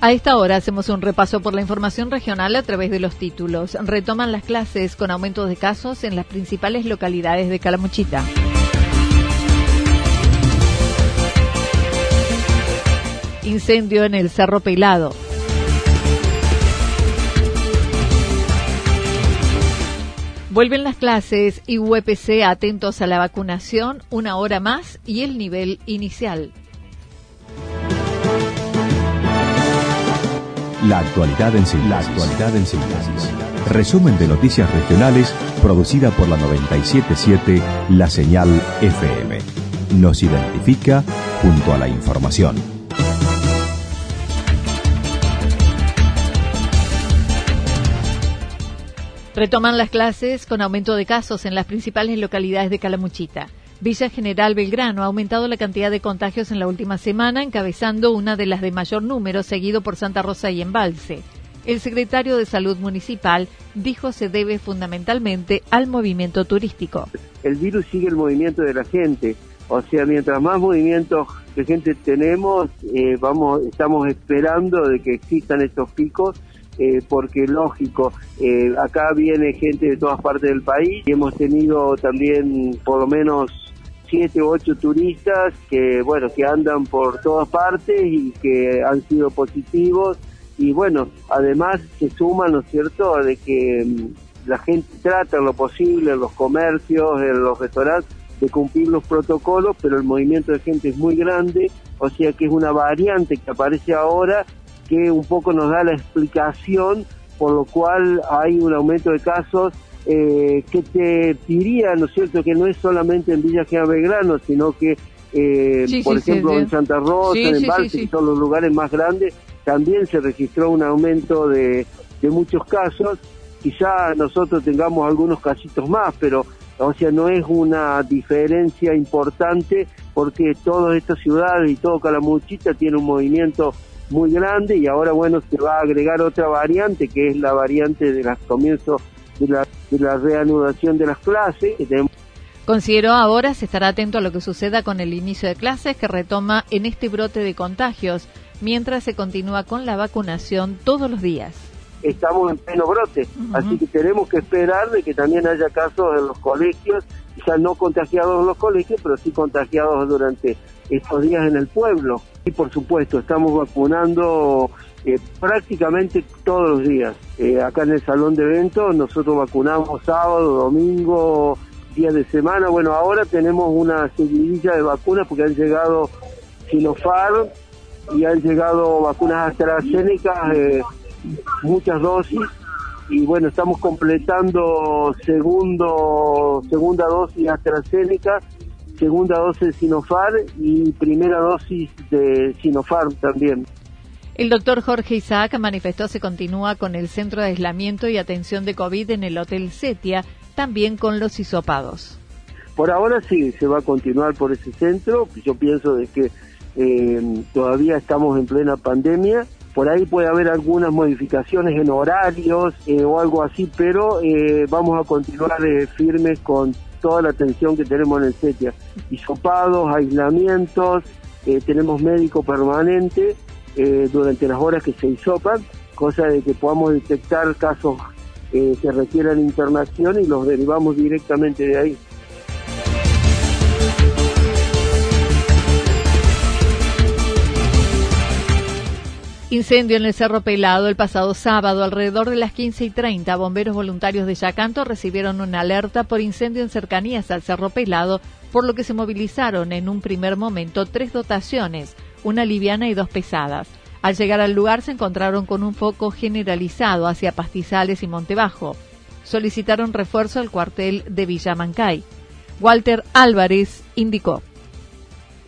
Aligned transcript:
A 0.00 0.12
esta 0.12 0.36
hora 0.36 0.54
hacemos 0.54 0.88
un 0.90 1.02
repaso 1.02 1.40
por 1.40 1.54
la 1.54 1.60
información 1.60 2.12
regional 2.12 2.54
a 2.54 2.62
través 2.62 2.88
de 2.92 3.00
los 3.00 3.16
títulos. 3.16 3.76
Retoman 3.80 4.30
las 4.30 4.44
clases 4.44 4.94
con 4.94 5.10
aumentos 5.10 5.48
de 5.48 5.56
casos 5.56 6.04
en 6.04 6.14
las 6.14 6.24
principales 6.24 6.84
localidades 6.84 7.48
de 7.48 7.58
Calamuchita. 7.58 8.22
Incendio 13.42 14.04
en 14.04 14.14
el 14.14 14.30
Cerro 14.30 14.60
Pelado. 14.60 15.12
Vuelven 20.50 20.84
las 20.84 20.94
clases 20.94 21.60
y 21.66 21.78
UPC 21.78 22.44
atentos 22.44 23.02
a 23.02 23.08
la 23.08 23.18
vacunación 23.18 24.04
una 24.10 24.36
hora 24.36 24.60
más 24.60 25.00
y 25.06 25.22
el 25.22 25.38
nivel 25.38 25.80
inicial. 25.86 26.52
La 30.88 31.00
actualidad 31.00 31.54
en 31.54 31.66
síntesis. 31.66 33.30
Resumen 33.68 34.16
de 34.18 34.26
noticias 34.26 34.72
regionales 34.72 35.34
producida 35.60 36.10
por 36.10 36.26
la 36.28 36.38
977 36.38 37.62
La 37.90 38.08
Señal 38.08 38.48
FM. 38.80 39.38
Nos 39.96 40.22
identifica 40.22 41.04
junto 41.42 41.74
a 41.74 41.78
la 41.78 41.88
información. 41.88 42.56
Retoman 49.34 49.76
las 49.76 49.90
clases 49.90 50.46
con 50.46 50.62
aumento 50.62 50.96
de 50.96 51.04
casos 51.04 51.44
en 51.44 51.54
las 51.54 51.66
principales 51.66 52.18
localidades 52.18 52.70
de 52.70 52.78
Calamuchita. 52.78 53.48
Villa 53.80 54.10
General 54.10 54.56
Belgrano 54.56 55.02
ha 55.02 55.06
aumentado 55.06 55.46
la 55.46 55.56
cantidad 55.56 55.90
de 55.90 56.00
contagios 56.00 56.50
en 56.50 56.58
la 56.58 56.66
última 56.66 56.98
semana, 56.98 57.44
encabezando 57.44 58.10
una 58.12 58.34
de 58.34 58.46
las 58.46 58.60
de 58.60 58.72
mayor 58.72 59.04
número, 59.04 59.44
seguido 59.44 59.82
por 59.82 59.94
Santa 59.94 60.20
Rosa 60.20 60.50
y 60.50 60.60
Embalse. 60.60 61.22
El 61.64 61.78
secretario 61.78 62.36
de 62.36 62.44
Salud 62.44 62.76
Municipal 62.78 63.46
dijo 63.74 64.10
se 64.10 64.28
debe 64.28 64.58
fundamentalmente 64.58 65.62
al 65.70 65.86
movimiento 65.86 66.44
turístico. 66.44 67.08
El 67.44 67.54
virus 67.54 67.86
sigue 67.86 68.08
el 68.08 68.16
movimiento 68.16 68.62
de 68.62 68.74
la 68.74 68.84
gente, 68.84 69.36
o 69.68 69.80
sea, 69.82 70.04
mientras 70.06 70.42
más 70.42 70.58
movimientos 70.58 71.28
de 71.54 71.64
gente 71.64 71.94
tenemos, 71.94 72.70
eh, 72.92 73.16
vamos, 73.20 73.62
estamos 73.62 74.08
esperando 74.08 74.88
de 74.88 75.00
que 75.00 75.14
existan 75.14 75.60
estos 75.60 75.90
picos 75.92 76.40
eh, 76.78 77.02
porque 77.08 77.46
lógico, 77.46 78.12
eh, 78.40 78.72
acá 78.78 79.12
viene 79.14 79.52
gente 79.52 79.90
de 79.90 79.96
todas 79.96 80.20
partes 80.20 80.50
del 80.50 80.62
país 80.62 81.02
y 81.06 81.12
hemos 81.12 81.34
tenido 81.34 81.96
también 81.96 82.78
por 82.84 83.00
lo 83.00 83.06
menos 83.06 83.50
siete 84.08 84.42
u 84.42 84.48
ocho 84.48 84.74
turistas 84.74 85.54
que, 85.68 86.02
bueno, 86.02 86.28
que 86.34 86.44
andan 86.44 86.84
por 86.84 87.20
todas 87.20 87.48
partes 87.48 88.00
y 88.02 88.32
que 88.40 88.82
han 88.82 89.02
sido 89.08 89.30
positivos 89.30 90.18
y 90.56 90.72
bueno, 90.72 91.08
además 91.30 91.80
se 91.98 92.10
suma, 92.10 92.48
¿no 92.48 92.60
es 92.60 92.66
cierto?, 92.70 93.16
de 93.22 93.36
que 93.36 93.84
mm, 93.86 94.48
la 94.48 94.58
gente 94.58 94.88
trata 95.02 95.38
lo 95.38 95.52
posible 95.52 96.12
en 96.12 96.20
los 96.20 96.32
comercios, 96.32 97.20
en 97.22 97.42
los 97.42 97.58
restaurantes, 97.58 98.10
de 98.40 98.48
cumplir 98.48 98.88
los 98.88 99.06
protocolos, 99.06 99.76
pero 99.80 99.96
el 99.96 100.04
movimiento 100.04 100.52
de 100.52 100.60
gente 100.60 100.88
es 100.90 100.96
muy 100.96 101.16
grande, 101.16 101.70
o 101.98 102.08
sea 102.08 102.32
que 102.32 102.46
es 102.46 102.52
una 102.52 102.72
variante 102.72 103.36
que 103.36 103.50
aparece 103.50 103.94
ahora 103.94 104.46
que 104.88 105.10
un 105.10 105.24
poco 105.24 105.52
nos 105.52 105.70
da 105.70 105.84
la 105.84 105.92
explicación 105.92 107.06
por 107.38 107.52
lo 107.52 107.64
cual 107.64 108.20
hay 108.30 108.58
un 108.58 108.74
aumento 108.74 109.12
de 109.12 109.20
casos 109.20 109.72
eh, 110.04 110.64
que 110.70 110.82
te 110.82 111.36
diría, 111.46 111.94
¿no 111.94 112.06
es 112.06 112.12
cierto?, 112.12 112.42
que 112.42 112.52
no 112.52 112.66
es 112.66 112.76
solamente 112.78 113.32
en 113.32 113.42
Villa 113.42 113.64
General 113.64 113.88
Belgrano, 113.88 114.38
sino 114.40 114.72
que, 114.72 114.96
eh, 115.32 115.86
por 116.02 116.18
ejemplo, 116.18 116.58
en 116.58 116.68
Santa 116.68 116.98
Rosa, 116.98 117.38
en 117.38 117.66
Balse, 117.66 118.00
que 118.00 118.08
son 118.08 118.26
los 118.26 118.38
lugares 118.38 118.72
más 118.72 118.90
grandes, 118.90 119.34
también 119.64 120.06
se 120.06 120.20
registró 120.20 120.70
un 120.70 120.82
aumento 120.82 121.48
de, 121.48 121.86
de 122.20 122.30
muchos 122.30 122.64
casos. 122.64 123.18
Quizá 123.62 124.14
nosotros 124.16 124.64
tengamos 124.64 125.06
algunos 125.06 125.40
casitos 125.40 125.88
más, 125.88 126.14
pero, 126.18 126.46
o 126.78 126.92
sea, 126.94 127.10
no 127.10 127.28
es 127.28 127.44
una 127.46 128.02
diferencia 128.02 128.94
importante 128.94 129.86
porque 130.14 130.52
todas 130.64 130.96
estas 130.96 131.18
ciudades 131.18 131.70
y 131.70 131.76
todo 131.76 132.00
Calamuchita 132.00 132.72
tiene 132.74 132.96
un 132.96 133.04
movimiento 133.04 133.74
muy 134.10 134.32
grande 134.32 134.76
y 134.76 134.86
ahora 134.86 135.12
bueno 135.12 135.42
se 135.50 135.56
va 135.60 135.78
a 135.78 135.80
agregar 135.82 136.20
otra 136.20 136.48
variante 136.48 137.08
que 137.08 137.28
es 137.28 137.36
la 137.36 137.52
variante 137.52 138.12
de 138.12 138.22
los 138.24 138.38
comienzos 138.40 139.02
de 139.38 139.48
la, 139.48 139.66
de 139.90 139.98
la 139.98 140.16
reanudación 140.16 140.98
de 140.98 141.06
las 141.06 141.18
clases 141.18 141.76
Considero 142.68 143.12
ahora 143.12 143.54
se 143.54 143.64
estará 143.64 143.88
atento 143.88 144.18
a 144.18 144.20
lo 144.20 144.30
que 144.30 144.42
suceda 144.42 144.82
con 144.82 145.00
el 145.00 145.14
inicio 145.14 145.48
de 145.48 145.54
clases 145.54 145.96
que 145.96 146.06
retoma 146.06 146.66
en 146.70 146.84
este 146.84 147.08
brote 147.08 147.40
de 147.40 147.54
contagios, 147.54 148.28
mientras 148.60 149.04
se 149.04 149.14
continúa 149.14 149.64
con 149.64 149.86
la 149.86 149.96
vacunación 149.96 150.76
todos 150.84 151.10
los 151.10 151.22
días. 151.22 151.56
Estamos 152.02 152.50
en 152.50 152.58
pleno 152.58 152.86
brote, 152.86 153.26
así 153.54 153.78
que 153.78 153.86
tenemos 153.86 154.28
que 154.28 154.40
esperar 154.40 154.90
de 154.90 155.02
que 155.02 155.14
también 155.14 155.46
haya 155.46 155.70
casos 155.70 156.18
en 156.18 156.26
los 156.26 156.38
colegios, 156.40 157.06
ya 157.46 157.56
no 157.56 157.74
contagiados 157.74 158.38
en 158.38 158.46
los 158.48 158.58
colegios, 158.58 159.00
pero 159.02 159.16
sí 159.16 159.30
contagiados 159.30 160.06
durante 160.06 160.58
estos 160.90 161.22
días 161.22 161.48
en 161.48 161.56
el 161.56 161.68
pueblo. 161.68 162.20
Y 162.48 162.50
por 162.50 162.70
supuesto, 162.70 163.18
estamos 163.18 163.54
vacunando 163.54 164.70
eh, 165.04 165.18
prácticamente 165.38 166.24
todos 166.44 166.70
los 166.70 166.88
días. 166.88 167.14
Eh, 167.36 167.60
acá 167.60 167.82
en 167.82 167.90
el 167.90 168.02
salón 168.02 168.34
de 168.34 168.42
eventos 168.42 168.96
nosotros 168.96 169.36
vacunamos 169.36 170.02
sábado, 170.02 170.54
domingo, 170.54 171.58
días 171.94 172.14
de 172.14 172.24
semana. 172.24 172.70
Bueno, 172.70 172.94
ahora 172.94 173.26
tenemos 173.26 173.66
una 173.70 174.08
seguidilla 174.16 174.76
de 174.76 174.80
vacunas 174.80 175.26
porque 175.28 175.42
han 175.42 175.54
llegado 175.54 176.08
Sinopharm 176.70 177.48
y 178.14 178.24
han 178.24 178.40
llegado 178.40 179.02
vacunas 179.02 179.50
AstraZeneca, 179.50 180.50
eh, 180.54 180.80
muchas 181.62 182.00
dosis. 182.00 182.40
Y 183.10 183.26
bueno, 183.26 183.48
estamos 183.48 183.78
completando 183.78 185.14
segundo 185.22 186.62
segunda 186.70 187.04
dosis 187.08 187.46
AstraZeneca 187.46 188.40
segunda 188.98 189.38
dosis 189.38 189.68
de 189.68 189.72
Sinopharm 189.72 190.46
y 190.58 190.92
primera 190.92 191.38
dosis 191.38 191.90
de 192.10 192.54
Sinopharm 192.60 193.14
también. 193.14 193.66
El 194.34 194.50
doctor 194.50 194.82
Jorge 194.82 195.16
Isaac 195.16 195.58
manifestó 195.58 196.06
se 196.06 196.20
continúa 196.20 196.76
con 196.76 196.94
el 196.94 197.08
centro 197.08 197.40
de 197.40 197.48
aislamiento 197.48 198.08
y 198.08 198.18
atención 198.18 198.64
de 198.64 198.74
COVID 198.74 199.10
en 199.10 199.24
el 199.24 199.36
Hotel 199.36 199.70
Setia, 199.70 200.24
también 200.54 200.96
con 200.96 201.18
los 201.18 201.40
hisopados. 201.40 202.18
Por 202.76 202.92
ahora 202.92 203.20
sí, 203.20 203.50
se 203.50 203.66
va 203.66 203.78
a 203.78 203.82
continuar 203.82 204.34
por 204.34 204.52
ese 204.52 204.72
centro. 204.72 205.28
Yo 205.44 205.56
pienso 205.56 205.96
de 205.96 206.06
que 206.06 206.30
eh, 206.76 207.44
todavía 207.52 207.96
estamos 207.96 208.38
en 208.38 208.46
plena 208.46 208.76
pandemia. 208.76 209.44
Por 209.74 209.88
ahí 209.88 210.06
puede 210.06 210.28
haber 210.28 210.48
algunas 210.48 210.92
modificaciones 210.92 211.74
en 211.74 211.90
horarios 211.90 212.74
eh, 212.86 213.02
o 213.02 213.18
algo 213.18 213.42
así, 213.42 213.68
pero 213.76 214.22
eh, 214.22 214.66
vamos 214.70 215.00
a 215.00 215.02
continuar 215.02 215.58
firmes 215.96 216.38
con 216.38 216.72
toda 217.00 217.22
la 217.22 217.30
atención 217.30 217.76
que 217.76 217.84
tenemos 217.84 218.20
en 218.20 218.28
el 218.28 218.34
CETIA. 218.34 218.74
Hisopados, 219.10 219.94
aislamientos, 219.94 221.04
eh, 221.46 221.60
tenemos 221.64 222.02
médico 222.02 222.42
permanente 222.42 223.36
eh, 223.76 224.08
durante 224.12 224.48
las 224.48 224.58
horas 224.58 224.82
que 224.82 224.92
se 224.92 225.06
hisopan, 225.06 225.64
cosa 225.94 226.26
de 226.26 226.42
que 226.42 226.54
podamos 226.54 226.92
detectar 226.92 227.54
casos 227.56 227.96
eh, 228.52 228.76
que 228.80 228.90
requieran 228.90 229.40
internación 229.40 230.20
y 230.20 230.26
los 230.26 230.46
derivamos 230.46 230.96
directamente 230.96 231.66
de 231.66 231.78
ahí. 231.78 231.96
Incendio 239.50 239.96
en 239.96 240.04
el 240.04 240.12
Cerro 240.12 240.42
Pelado 240.42 240.88
el 240.88 240.96
pasado 240.96 241.32
sábado, 241.32 241.82
alrededor 241.82 242.28
de 242.28 242.36
las 242.36 242.52
15 242.52 242.84
y 242.84 242.90
30, 242.90 243.34
bomberos 243.36 243.74
voluntarios 243.74 244.26
de 244.26 244.34
Yacanto 244.34 244.84
recibieron 244.84 245.40
una 245.40 245.60
alerta 245.60 246.04
por 246.04 246.20
incendio 246.20 246.62
en 246.62 246.68
cercanías 246.68 247.30
al 247.30 247.40
Cerro 247.40 247.70
Pelado, 247.70 248.20
por 248.52 248.66
lo 248.66 248.74
que 248.74 248.84
se 248.84 248.92
movilizaron 248.92 249.72
en 249.72 249.88
un 249.88 250.02
primer 250.02 250.36
momento 250.36 250.84
tres 250.84 251.14
dotaciones, 251.14 251.96
una 252.24 252.44
liviana 252.44 252.90
y 252.90 252.94
dos 252.94 253.08
pesadas. 253.08 253.68
Al 254.02 254.16
llegar 254.16 254.42
al 254.42 254.52
lugar 254.52 254.82
se 254.82 254.90
encontraron 254.92 255.46
con 255.46 255.62
un 255.62 255.74
foco 255.74 256.10
generalizado 256.10 257.06
hacia 257.06 257.32
Pastizales 257.32 258.02
y 258.02 258.06
Montebajo. 258.06 258.76
Solicitaron 259.24 259.94
refuerzo 259.94 260.40
al 260.40 260.50
cuartel 260.50 261.04
de 261.08 261.24
Villamancay. 261.24 262.02
Walter 262.60 263.02
Álvarez 263.14 263.82
indicó 263.94 264.42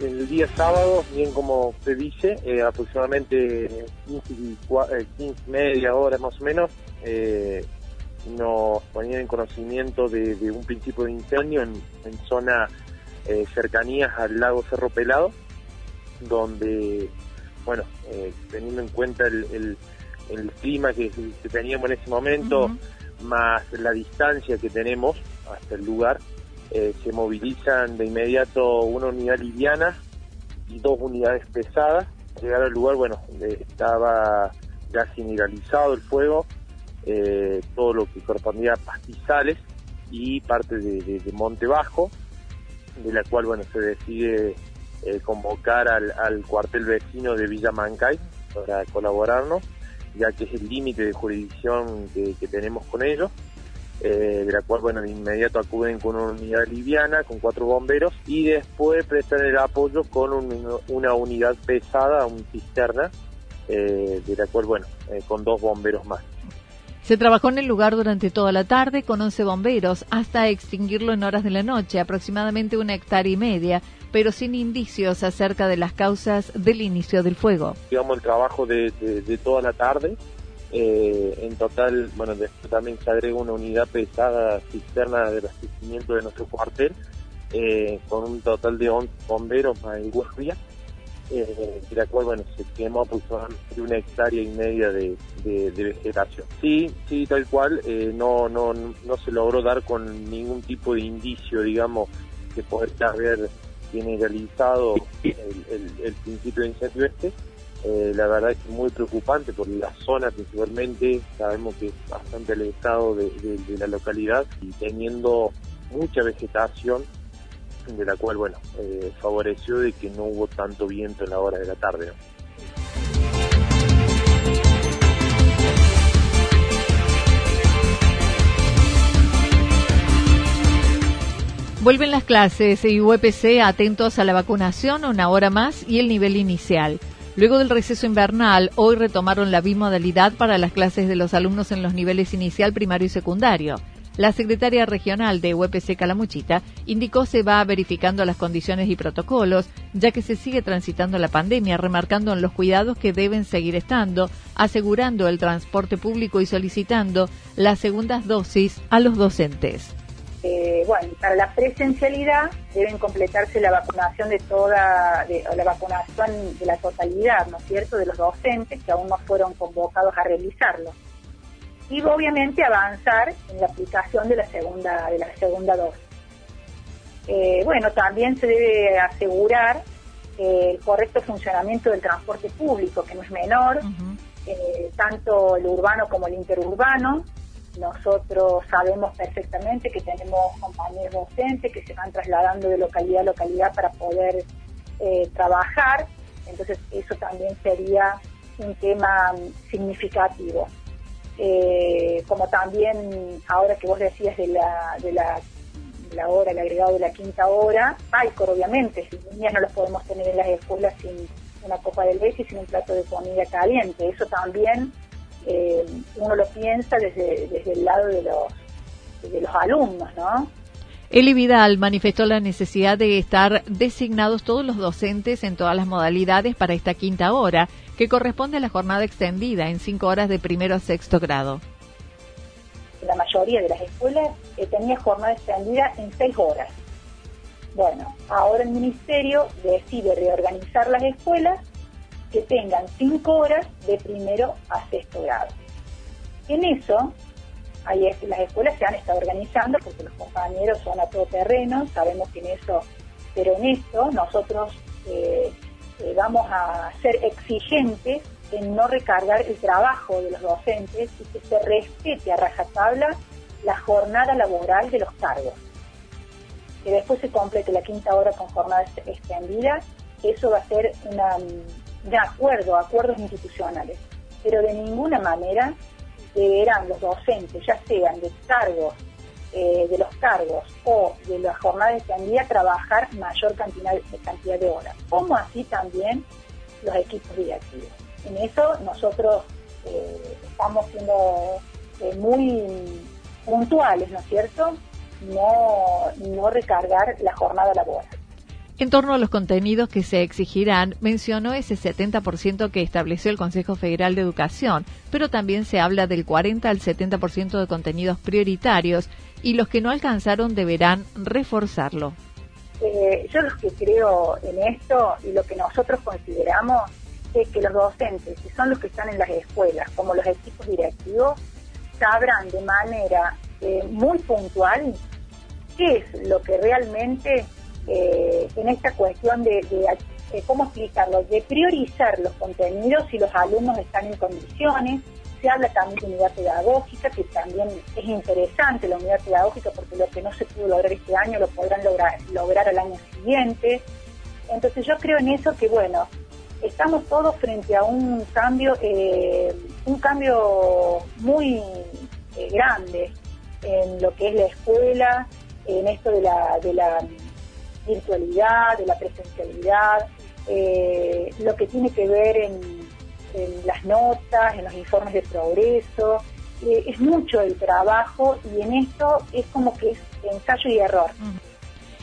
el 0.00 0.26
día 0.28 0.48
sábado, 0.56 1.04
bien 1.14 1.30
como 1.32 1.74
se 1.84 1.94
dice, 1.94 2.36
eh, 2.44 2.62
aproximadamente 2.62 3.86
15, 4.06 4.34
eh, 4.34 5.34
media 5.46 5.94
hora 5.94 6.16
más 6.18 6.40
o 6.40 6.44
menos, 6.44 6.70
eh, 7.02 7.64
nos 8.36 8.82
ponían 8.92 9.20
en 9.20 9.26
conocimiento 9.26 10.08
de, 10.08 10.50
un 10.50 10.64
principio 10.64 11.04
de 11.04 11.12
incendio 11.12 11.62
en, 11.62 11.80
zona 12.26 12.68
cercanías 13.54 14.12
al 14.18 14.40
lago 14.40 14.64
Cerro 14.68 14.88
Pelado, 14.88 15.30
donde, 16.20 17.08
bueno, 17.64 17.84
teniendo 18.50 18.82
en 18.82 18.88
cuenta 18.88 19.26
el, 19.26 19.76
clima 20.60 20.92
que, 20.92 21.10
teníamos 21.50 21.90
en 21.90 21.98
ese 21.98 22.10
momento, 22.10 22.76
más 23.22 23.62
la 23.72 23.92
distancia 23.92 24.58
que 24.58 24.68
tenemos 24.68 25.16
hasta 25.50 25.76
el 25.76 25.84
lugar, 25.84 26.18
eh, 26.72 26.94
se 27.02 27.12
movilizan 27.12 27.98
de 27.98 28.06
inmediato 28.06 28.82
una 28.82 29.06
unidad 29.06 29.38
liviana 29.38 29.98
y 30.68 30.78
dos 30.78 30.98
unidades 31.00 31.44
pesadas. 31.52 32.06
Llegar 32.40 32.62
al 32.62 32.70
lugar, 32.70 32.94
bueno, 32.94 33.20
estaba 33.40 34.52
ya 34.92 35.04
generalizado 35.06 35.94
el 35.94 36.00
fuego, 36.00 36.46
eh, 37.06 37.60
todo 37.74 37.92
lo 37.92 38.06
que 38.06 38.20
correspondía 38.20 38.74
a 38.74 38.76
pastizales 38.76 39.58
y 40.12 40.40
parte 40.40 40.76
de, 40.78 41.32
Monte 41.32 41.66
Bajo, 41.66 42.10
de 43.02 43.12
la 43.12 43.24
cual, 43.24 43.46
bueno, 43.46 43.64
se 43.72 43.80
decide 43.80 44.54
eh, 45.02 45.20
convocar 45.20 45.88
al, 45.88 46.44
cuartel 46.46 46.84
vecino 46.84 47.34
de 47.34 47.48
Villa 47.48 47.72
Mancay 47.72 48.18
para 48.54 48.84
colaborarnos, 48.86 49.62
ya 50.16 50.30
que 50.32 50.44
es 50.44 50.54
el 50.54 50.68
límite 50.68 51.04
de 51.04 51.12
jurisdicción 51.12 52.08
que 52.14 52.48
tenemos 52.48 52.86
con 52.86 53.02
ellos. 53.02 53.30
Eh, 54.02 54.44
de 54.46 54.52
la 54.52 54.62
cual, 54.62 54.80
bueno, 54.80 55.02
de 55.02 55.10
inmediato 55.10 55.58
acuden 55.58 55.98
con 55.98 56.16
una 56.16 56.32
unidad 56.32 56.66
liviana, 56.66 57.22
con 57.22 57.38
cuatro 57.38 57.66
bomberos, 57.66 58.14
y 58.26 58.44
después 58.44 59.04
prestan 59.04 59.44
el 59.44 59.58
apoyo 59.58 60.04
con 60.04 60.32
una 60.88 61.12
unidad 61.12 61.54
pesada, 61.66 62.24
un 62.24 62.42
cisterna, 62.50 63.10
eh, 63.68 64.22
de 64.26 64.36
la 64.36 64.46
cual, 64.46 64.64
bueno, 64.64 64.86
eh, 65.10 65.22
con 65.28 65.44
dos 65.44 65.60
bomberos 65.60 66.06
más. 66.06 66.20
Se 67.02 67.18
trabajó 67.18 67.50
en 67.50 67.58
el 67.58 67.66
lugar 67.66 67.94
durante 67.94 68.30
toda 68.30 68.52
la 68.52 68.64
tarde 68.64 69.02
con 69.02 69.20
11 69.20 69.44
bomberos 69.44 70.06
hasta 70.10 70.48
extinguirlo 70.48 71.12
en 71.12 71.22
horas 71.22 71.44
de 71.44 71.50
la 71.50 71.62
noche, 71.62 72.00
aproximadamente 72.00 72.78
una 72.78 72.94
hectárea 72.94 73.32
y 73.32 73.36
media, 73.36 73.82
pero 74.12 74.32
sin 74.32 74.54
indicios 74.54 75.22
acerca 75.24 75.68
de 75.68 75.76
las 75.76 75.92
causas 75.92 76.52
del 76.54 76.80
inicio 76.80 77.22
del 77.22 77.36
fuego. 77.36 77.74
Digamos 77.90 78.16
el 78.16 78.22
trabajo 78.22 78.64
de 78.64 79.38
toda 79.42 79.60
la 79.60 79.72
tarde, 79.72 80.16
eh, 80.72 81.38
en 81.42 81.56
total, 81.56 82.10
bueno, 82.16 82.34
después 82.34 82.70
también 82.70 82.98
se 83.02 83.10
agrega 83.10 83.34
una 83.34 83.52
unidad 83.52 83.88
pesada 83.88 84.60
cisterna 84.70 85.30
de 85.30 85.38
abastecimiento 85.38 86.14
de 86.14 86.22
nuestro 86.22 86.46
cuartel, 86.46 86.92
eh, 87.52 87.98
con 88.08 88.24
un 88.24 88.40
total 88.40 88.78
de 88.78 88.88
11 88.88 89.12
bomberos 89.26 89.82
más 89.82 89.96
el 89.96 90.10
guardia, 90.12 90.56
eh, 91.32 91.82
de 91.88 91.96
la 91.96 92.06
cual, 92.06 92.26
bueno, 92.26 92.44
se 92.56 92.64
quemó 92.76 93.02
aproximadamente 93.02 93.80
una 93.80 93.96
hectárea 93.96 94.42
y 94.42 94.48
media 94.48 94.90
de, 94.90 95.16
vegetación. 95.44 96.46
Sí, 96.60 96.88
sí, 97.08 97.26
tal 97.26 97.46
cual, 97.46 97.80
no, 98.14 98.48
no, 98.48 98.72
no 98.72 99.16
se 99.24 99.32
logró 99.32 99.62
dar 99.62 99.82
con 99.82 100.30
ningún 100.30 100.62
tipo 100.62 100.94
de 100.94 101.00
indicio, 101.00 101.62
digamos, 101.62 102.08
que 102.54 102.62
poder 102.62 102.90
haber 103.00 103.48
generalizado 103.90 104.94
el, 105.24 105.90
el 106.04 106.14
principio 106.14 106.62
de 106.62 106.68
incendio 106.68 107.06
este, 107.06 107.32
eh, 107.84 108.12
la 108.14 108.26
verdad 108.26 108.50
es 108.50 108.66
muy 108.68 108.90
preocupante 108.90 109.52
por 109.52 109.66
la 109.68 109.92
zona 110.04 110.30
principalmente, 110.30 111.20
sabemos 111.38 111.74
que 111.76 111.86
es 111.86 111.92
bastante 112.08 112.52
alejado 112.52 113.14
de, 113.14 113.30
de, 113.30 113.78
la 113.78 113.86
localidad 113.86 114.44
y 114.60 114.70
teniendo 114.72 115.52
mucha 115.90 116.22
vegetación 116.22 117.04
de 117.86 118.04
la 118.04 118.16
cual, 118.16 118.36
bueno, 118.36 118.58
eh, 118.78 119.12
favoreció 119.20 119.78
de 119.78 119.92
que 119.92 120.10
no 120.10 120.24
hubo 120.24 120.46
tanto 120.46 120.86
viento 120.86 121.24
en 121.24 121.30
la 121.30 121.38
hora 121.38 121.58
de 121.58 121.66
la 121.66 121.74
tarde. 121.74 122.12
Vuelven 131.82 132.10
las 132.10 132.24
clases 132.24 132.84
y 132.84 133.00
UPC 133.00 133.62
atentos 133.64 134.18
a 134.18 134.24
la 134.24 134.34
vacunación 134.34 135.06
una 135.06 135.30
hora 135.30 135.48
más 135.48 135.88
y 135.88 135.98
el 135.98 136.08
nivel 136.08 136.36
inicial. 136.36 137.00
Luego 137.36 137.58
del 137.58 137.70
receso 137.70 138.06
invernal, 138.06 138.70
hoy 138.74 138.96
retomaron 138.96 139.52
la 139.52 139.60
bimodalidad 139.60 140.32
para 140.32 140.58
las 140.58 140.72
clases 140.72 141.08
de 141.08 141.16
los 141.16 141.32
alumnos 141.32 141.70
en 141.70 141.82
los 141.82 141.94
niveles 141.94 142.34
inicial, 142.34 142.72
primario 142.72 143.06
y 143.06 143.08
secundario. 143.08 143.76
La 144.16 144.32
secretaria 144.32 144.84
regional 144.84 145.40
de 145.40 145.54
UPC 145.54 145.96
Calamuchita 145.96 146.62
indicó 146.84 147.26
se 147.26 147.44
va 147.44 147.64
verificando 147.64 148.24
las 148.24 148.36
condiciones 148.36 148.88
y 148.90 148.96
protocolos, 148.96 149.66
ya 149.94 150.10
que 150.10 150.20
se 150.20 150.34
sigue 150.34 150.60
transitando 150.60 151.18
la 151.18 151.28
pandemia, 151.28 151.76
remarcando 151.76 152.32
en 152.32 152.42
los 152.42 152.52
cuidados 152.52 152.98
que 152.98 153.12
deben 153.12 153.44
seguir 153.44 153.76
estando, 153.76 154.28
asegurando 154.56 155.28
el 155.28 155.38
transporte 155.38 155.96
público 155.96 156.40
y 156.40 156.46
solicitando 156.46 157.30
las 157.56 157.78
segundas 157.78 158.26
dosis 158.26 158.80
a 158.90 158.98
los 158.98 159.16
docentes. 159.16 159.94
Eh, 160.42 160.84
bueno, 160.86 161.12
para 161.20 161.34
la 161.34 161.54
presencialidad 161.54 162.50
deben 162.74 162.96
completarse 162.96 163.60
la 163.60 163.70
vacunación 163.70 164.30
de 164.30 164.38
toda, 164.38 165.26
la 165.54 165.64
vacunación 165.64 166.58
de 166.58 166.66
la 166.66 166.76
totalidad, 166.78 167.46
¿no 167.48 167.58
es 167.58 167.64
cierto?, 167.64 167.98
de 167.98 168.06
los 168.06 168.16
docentes 168.16 168.82
que 168.82 168.90
aún 168.90 169.08
no 169.08 169.18
fueron 169.18 169.52
convocados 169.54 170.16
a 170.16 170.22
realizarlo. 170.24 170.92
Y 171.90 172.00
obviamente 172.02 172.64
avanzar 172.64 173.34
en 173.50 173.60
la 173.60 173.66
aplicación 173.66 174.28
de 174.28 174.36
la 174.36 174.46
segunda, 174.46 175.10
de 175.10 175.18
la 175.18 175.36
segunda 175.36 175.76
dosis. 175.76 176.00
Eh, 177.26 177.62
bueno, 177.64 177.90
también 177.92 178.36
se 178.36 178.46
debe 178.46 178.98
asegurar 178.98 179.82
el 180.38 180.80
correcto 180.80 181.20
funcionamiento 181.20 181.90
del 181.90 182.00
transporte 182.00 182.48
público, 182.50 183.02
que 183.02 183.14
no 183.14 183.22
es 183.22 183.30
menor, 183.30 183.80
eh, 184.46 184.90
tanto 184.96 185.56
el 185.56 185.66
urbano 185.66 186.08
como 186.08 186.28
el 186.28 186.34
interurbano, 186.34 187.24
nosotros 187.78 188.64
sabemos 188.68 189.16
perfectamente 189.16 189.90
que 189.90 190.00
tenemos 190.00 190.58
compañeros 190.60 191.12
docentes 191.12 191.72
que 191.72 191.84
se 191.84 191.94
van 191.94 192.10
trasladando 192.10 192.68
de 192.68 192.78
localidad 192.78 193.20
a 193.20 193.24
localidad 193.24 193.74
para 193.74 193.90
poder 193.92 194.44
eh, 194.98 195.28
trabajar, 195.34 196.06
entonces 196.46 196.78
eso 196.90 197.14
también 197.16 197.56
sería 197.62 198.16
un 198.58 198.74
tema 198.74 199.34
significativo. 199.70 200.66
Eh, 201.38 202.22
como 202.28 202.48
también 202.48 203.40
ahora 203.48 203.74
que 203.76 203.86
vos 203.86 203.98
decías 203.98 204.36
de 204.36 204.48
la, 204.48 204.96
de 205.00 205.12
la, 205.12 206.28
hora, 206.28 206.50
el 206.50 206.58
agregado 206.58 206.92
de 206.94 206.98
la 206.98 207.12
quinta 207.12 207.46
hora, 207.46 207.96
Paycor 208.10 208.50
obviamente, 208.50 209.08
si 209.08 209.18
niñas 209.30 209.54
no 209.54 209.60
los 209.60 209.72
podemos 209.72 210.04
tener 210.04 210.28
en 210.28 210.36
las 210.36 210.48
escuelas 210.48 210.92
sin 211.00 211.28
una 211.62 211.78
copa 211.78 212.04
de 212.04 212.14
leche 212.14 212.42
y 212.42 212.44
sin 212.46 212.58
un 212.58 212.66
plato 212.66 212.92
de 212.92 213.04
comida 213.04 213.44
caliente, 213.46 214.08
eso 214.08 214.26
también 214.26 214.92
eh, 215.46 215.84
uno 216.16 216.36
lo 216.36 216.46
piensa 216.48 216.96
desde, 216.98 217.48
desde 217.48 217.72
el 217.72 217.84
lado 217.84 218.06
de 218.06 218.22
los, 218.22 219.32
de 219.32 219.40
los 219.40 219.54
alumnos, 219.54 220.08
¿no? 220.16 220.48
Eli 221.10 221.34
Vidal 221.34 221.76
manifestó 221.78 222.24
la 222.24 222.38
necesidad 222.38 222.96
de 222.96 223.18
estar 223.18 223.64
designados 223.64 224.44
todos 224.44 224.64
los 224.64 224.76
docentes 224.76 225.42
en 225.42 225.56
todas 225.56 225.74
las 225.74 225.88
modalidades 225.88 226.54
para 226.54 226.72
esta 226.72 226.94
quinta 226.94 227.32
hora, 227.32 227.68
que 227.98 228.08
corresponde 228.08 228.58
a 228.58 228.60
la 228.60 228.68
jornada 228.68 229.02
extendida 229.02 229.70
en 229.70 229.80
cinco 229.80 230.06
horas 230.06 230.28
de 230.28 230.38
primero 230.38 230.76
a 230.76 230.78
sexto 230.78 231.18
grado. 231.18 231.60
La 233.04 233.16
mayoría 233.16 233.60
de 233.60 233.70
las 233.70 233.80
escuelas 233.80 234.28
eh, 234.56 234.66
tenía 234.66 234.96
jornada 235.00 235.32
extendida 235.32 235.92
en 235.96 236.12
seis 236.12 236.36
horas. 236.38 236.68
Bueno, 237.74 238.14
ahora 238.28 238.62
el 238.62 238.70
ministerio 238.70 239.48
decide 239.64 240.14
reorganizar 240.14 240.88
las 240.90 241.02
escuelas 241.02 241.58
que 242.32 242.42
tengan 242.42 242.86
cinco 242.96 243.36
horas 243.36 243.66
de 243.86 243.96
primero 243.98 244.54
a 244.68 244.88
sexto 244.88 245.22
grado. 245.22 245.48
En 246.48 246.64
eso, 246.64 247.12
ahí 247.84 248.06
es, 248.06 248.22
las 248.24 248.40
escuelas 248.40 248.78
se 248.78 248.86
han 248.86 248.94
estado 248.94 249.18
organizando 249.18 249.78
porque 249.82 250.04
los 250.04 250.12
compañeros 250.14 250.78
son 250.80 250.98
a 251.00 251.06
todo 251.06 251.26
terreno, 251.26 251.86
sabemos 251.94 252.28
que 252.30 252.40
en 252.40 252.46
eso, 252.46 252.80
pero 253.34 253.56
en 253.56 253.66
esto 253.66 254.10
nosotros 254.10 254.72
eh, 255.06 255.52
eh, 256.00 256.14
vamos 256.16 256.46
a 256.50 256.92
ser 257.02 257.16
exigentes 257.24 258.22
en 258.52 258.74
no 258.74 258.88
recargar 258.88 259.42
el 259.42 259.56
trabajo 259.56 260.20
de 260.20 260.32
los 260.32 260.40
docentes 260.40 261.10
y 261.20 261.24
que 261.24 261.40
se 261.40 261.58
respete 261.60 262.32
a 262.32 262.36
rajatabla 262.36 263.16
la 263.64 263.78
jornada 263.78 264.34
laboral 264.34 264.90
de 264.90 264.98
los 264.98 265.12
cargos. 265.14 265.54
Que 266.82 266.92
después 266.92 267.20
se 267.20 267.30
complete 267.30 267.72
la 267.72 267.82
quinta 267.82 268.14
hora 268.14 268.32
con 268.32 268.48
jornada 268.48 268.84
extendida, 269.06 269.80
eso 270.22 270.50
va 270.50 270.58
a 270.58 270.64
ser 270.64 270.92
una 271.04 271.36
de 272.04 272.16
acuerdo 272.16 272.76
a 272.76 272.80
acuerdos 272.80 273.18
institucionales, 273.18 273.98
pero 274.42 274.62
de 274.62 274.74
ninguna 274.74 275.18
manera 275.18 275.74
deberán 276.34 276.88
los 276.88 277.00
docentes, 277.00 277.64
ya 277.66 277.78
sean 277.86 278.20
de 278.20 278.30
cargos, 278.46 278.94
eh, 279.52 279.86
de 279.90 279.98
los 279.98 280.08
cargos 280.16 280.64
o 280.84 281.16
de 281.26 281.38
la 281.40 281.54
jornada 281.54 281.96
extendida, 281.96 282.44
trabajar 282.44 283.12
mayor 283.14 283.54
cantidad, 283.54 283.94
cantidad 284.24 284.58
de 284.58 284.70
horas, 284.70 284.96
como 285.08 285.36
así 285.36 285.64
también 285.64 286.24
los 286.82 286.94
equipos 286.94 287.36
directivos. 287.36 287.90
En 288.24 288.36
eso 288.36 288.78
nosotros 288.80 289.42
eh, 289.86 290.36
estamos 290.44 290.86
siendo 290.90 291.58
eh, 292.00 292.14
muy 292.16 293.02
puntuales, 293.44 294.08
¿no 294.10 294.18
es 294.18 294.26
cierto? 294.26 294.76
No, 295.22 296.04
no 296.18 296.50
recargar 296.50 297.16
la 297.20 297.34
jornada 297.34 297.74
laboral. 297.74 298.19
En 298.80 298.88
torno 298.88 299.12
a 299.12 299.18
los 299.18 299.28
contenidos 299.28 299.90
que 299.90 300.02
se 300.02 300.22
exigirán, 300.22 300.94
mencionó 301.02 301.52
ese 301.52 301.74
70% 301.74 302.70
que 302.70 302.80
estableció 302.80 303.30
el 303.30 303.36
Consejo 303.36 303.76
Federal 303.76 304.14
de 304.14 304.22
Educación, 304.22 304.86
pero 305.10 305.28
también 305.28 305.66
se 305.66 305.80
habla 305.80 306.06
del 306.06 306.24
40 306.24 306.66
al 306.70 306.78
70% 306.78 307.60
de 307.60 307.66
contenidos 307.66 308.18
prioritarios 308.18 309.10
y 309.42 309.52
los 309.52 309.68
que 309.68 309.82
no 309.82 309.90
alcanzaron 309.90 310.54
deberán 310.54 311.04
reforzarlo. 311.14 312.14
Eh, 312.80 313.28
yo 313.30 313.42
lo 313.42 313.54
que 313.58 313.68
creo 313.68 314.38
en 314.42 314.74
esto 314.74 315.14
y 315.24 315.32
lo 315.32 315.42
que 315.42 315.56
nosotros 315.56 316.00
consideramos 316.02 316.90
es 317.34 317.46
que 317.50 317.60
los 317.60 317.74
docentes, 317.74 318.40
que 318.40 318.48
son 318.54 318.70
los 318.70 318.78
que 318.78 318.86
están 318.86 319.10
en 319.10 319.18
las 319.18 319.28
escuelas, 319.28 319.90
como 319.90 320.14
los 320.14 320.26
equipos 320.26 320.66
directivos, 320.66 321.38
sabrán 321.98 322.48
de 322.48 322.62
manera 322.62 323.36
eh, 323.60 323.82
muy 323.90 324.16
puntual 324.20 324.94
qué 325.76 325.98
es 325.98 326.26
lo 326.26 326.40
que 326.40 326.56
realmente 326.56 327.44
eh, 327.86 328.48
en 328.56 328.68
esta 328.68 328.92
cuestión 328.92 329.42
de, 329.42 329.58
eh, 330.32 330.42
¿cómo 330.46 330.64
explicarlo?, 330.64 331.22
de 331.24 331.42
priorizar 331.42 332.18
los 332.20 332.32
contenidos 332.34 333.06
si 333.10 333.18
los 333.18 333.34
alumnos 333.34 333.78
están 333.78 334.06
en 334.06 334.16
condiciones. 334.16 335.00
Se 335.40 335.48
habla 335.48 335.68
también 335.72 335.98
de 336.00 336.06
unidad 336.06 336.32
pedagógica, 336.32 337.10
que 337.10 337.24
también 337.24 337.68
es 337.96 338.04
interesante 338.04 338.86
la 338.88 338.96
unidad 338.96 339.20
pedagógica 339.24 339.70
porque 339.74 339.96
lo 339.96 340.06
que 340.10 340.20
no 340.20 340.32
se 340.34 340.44
pudo 340.44 340.68
lograr 340.68 340.92
este 340.92 341.16
año 341.16 341.38
lo 341.38 341.48
podrán 341.48 341.82
lograr, 341.82 342.18
lograr 342.32 342.68
al 342.68 342.78
año 342.78 342.96
siguiente. 343.14 343.80
Entonces 344.50 344.84
yo 344.84 344.96
creo 344.98 345.18
en 345.18 345.28
eso 345.28 345.56
que, 345.56 345.68
bueno, 345.68 346.06
estamos 346.62 347.06
todos 347.06 347.36
frente 347.36 347.74
a 347.74 347.82
un 347.84 348.22
cambio, 348.34 348.76
eh, 348.82 349.54
un 349.86 349.98
cambio 349.98 350.98
muy 351.20 351.62
grande 352.52 353.10
en 353.62 354.02
lo 354.02 354.14
que 354.14 354.28
es 354.28 354.34
la 354.34 354.44
escuela, 354.44 355.26
en 355.66 355.88
esto 355.88 356.10
de 356.10 356.22
la, 356.22 356.58
de 356.62 356.74
la 356.74 356.98
virtualidad, 357.94 358.78
de 358.78 358.86
la 358.86 358.98
presencialidad, 358.98 360.06
eh, 360.48 361.32
lo 361.38 361.54
que 361.56 361.66
tiene 361.66 361.90
que 361.90 362.08
ver 362.08 362.36
en, 362.36 362.60
las 363.64 363.84
notas, 363.84 364.54
en 364.58 364.64
los 364.64 364.74
informes 364.74 365.14
de 365.14 365.22
progreso. 365.22 366.18
Eh, 366.66 366.84
es 366.88 367.00
mucho 367.00 367.40
el 367.40 367.54
trabajo 367.56 368.36
y 368.54 368.60
en 368.60 368.74
esto 368.74 369.18
es 369.32 369.46
como 369.46 369.76
que 369.78 369.90
es 369.92 369.98
ensayo 370.30 370.68
y 370.68 370.78
error. 370.78 371.10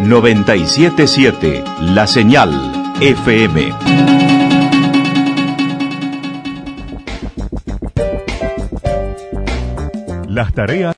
977 0.00 1.64
La 1.80 2.06
Señal 2.06 2.50
FM. 3.00 3.72
Las 10.28 10.52
tareas 10.54 10.86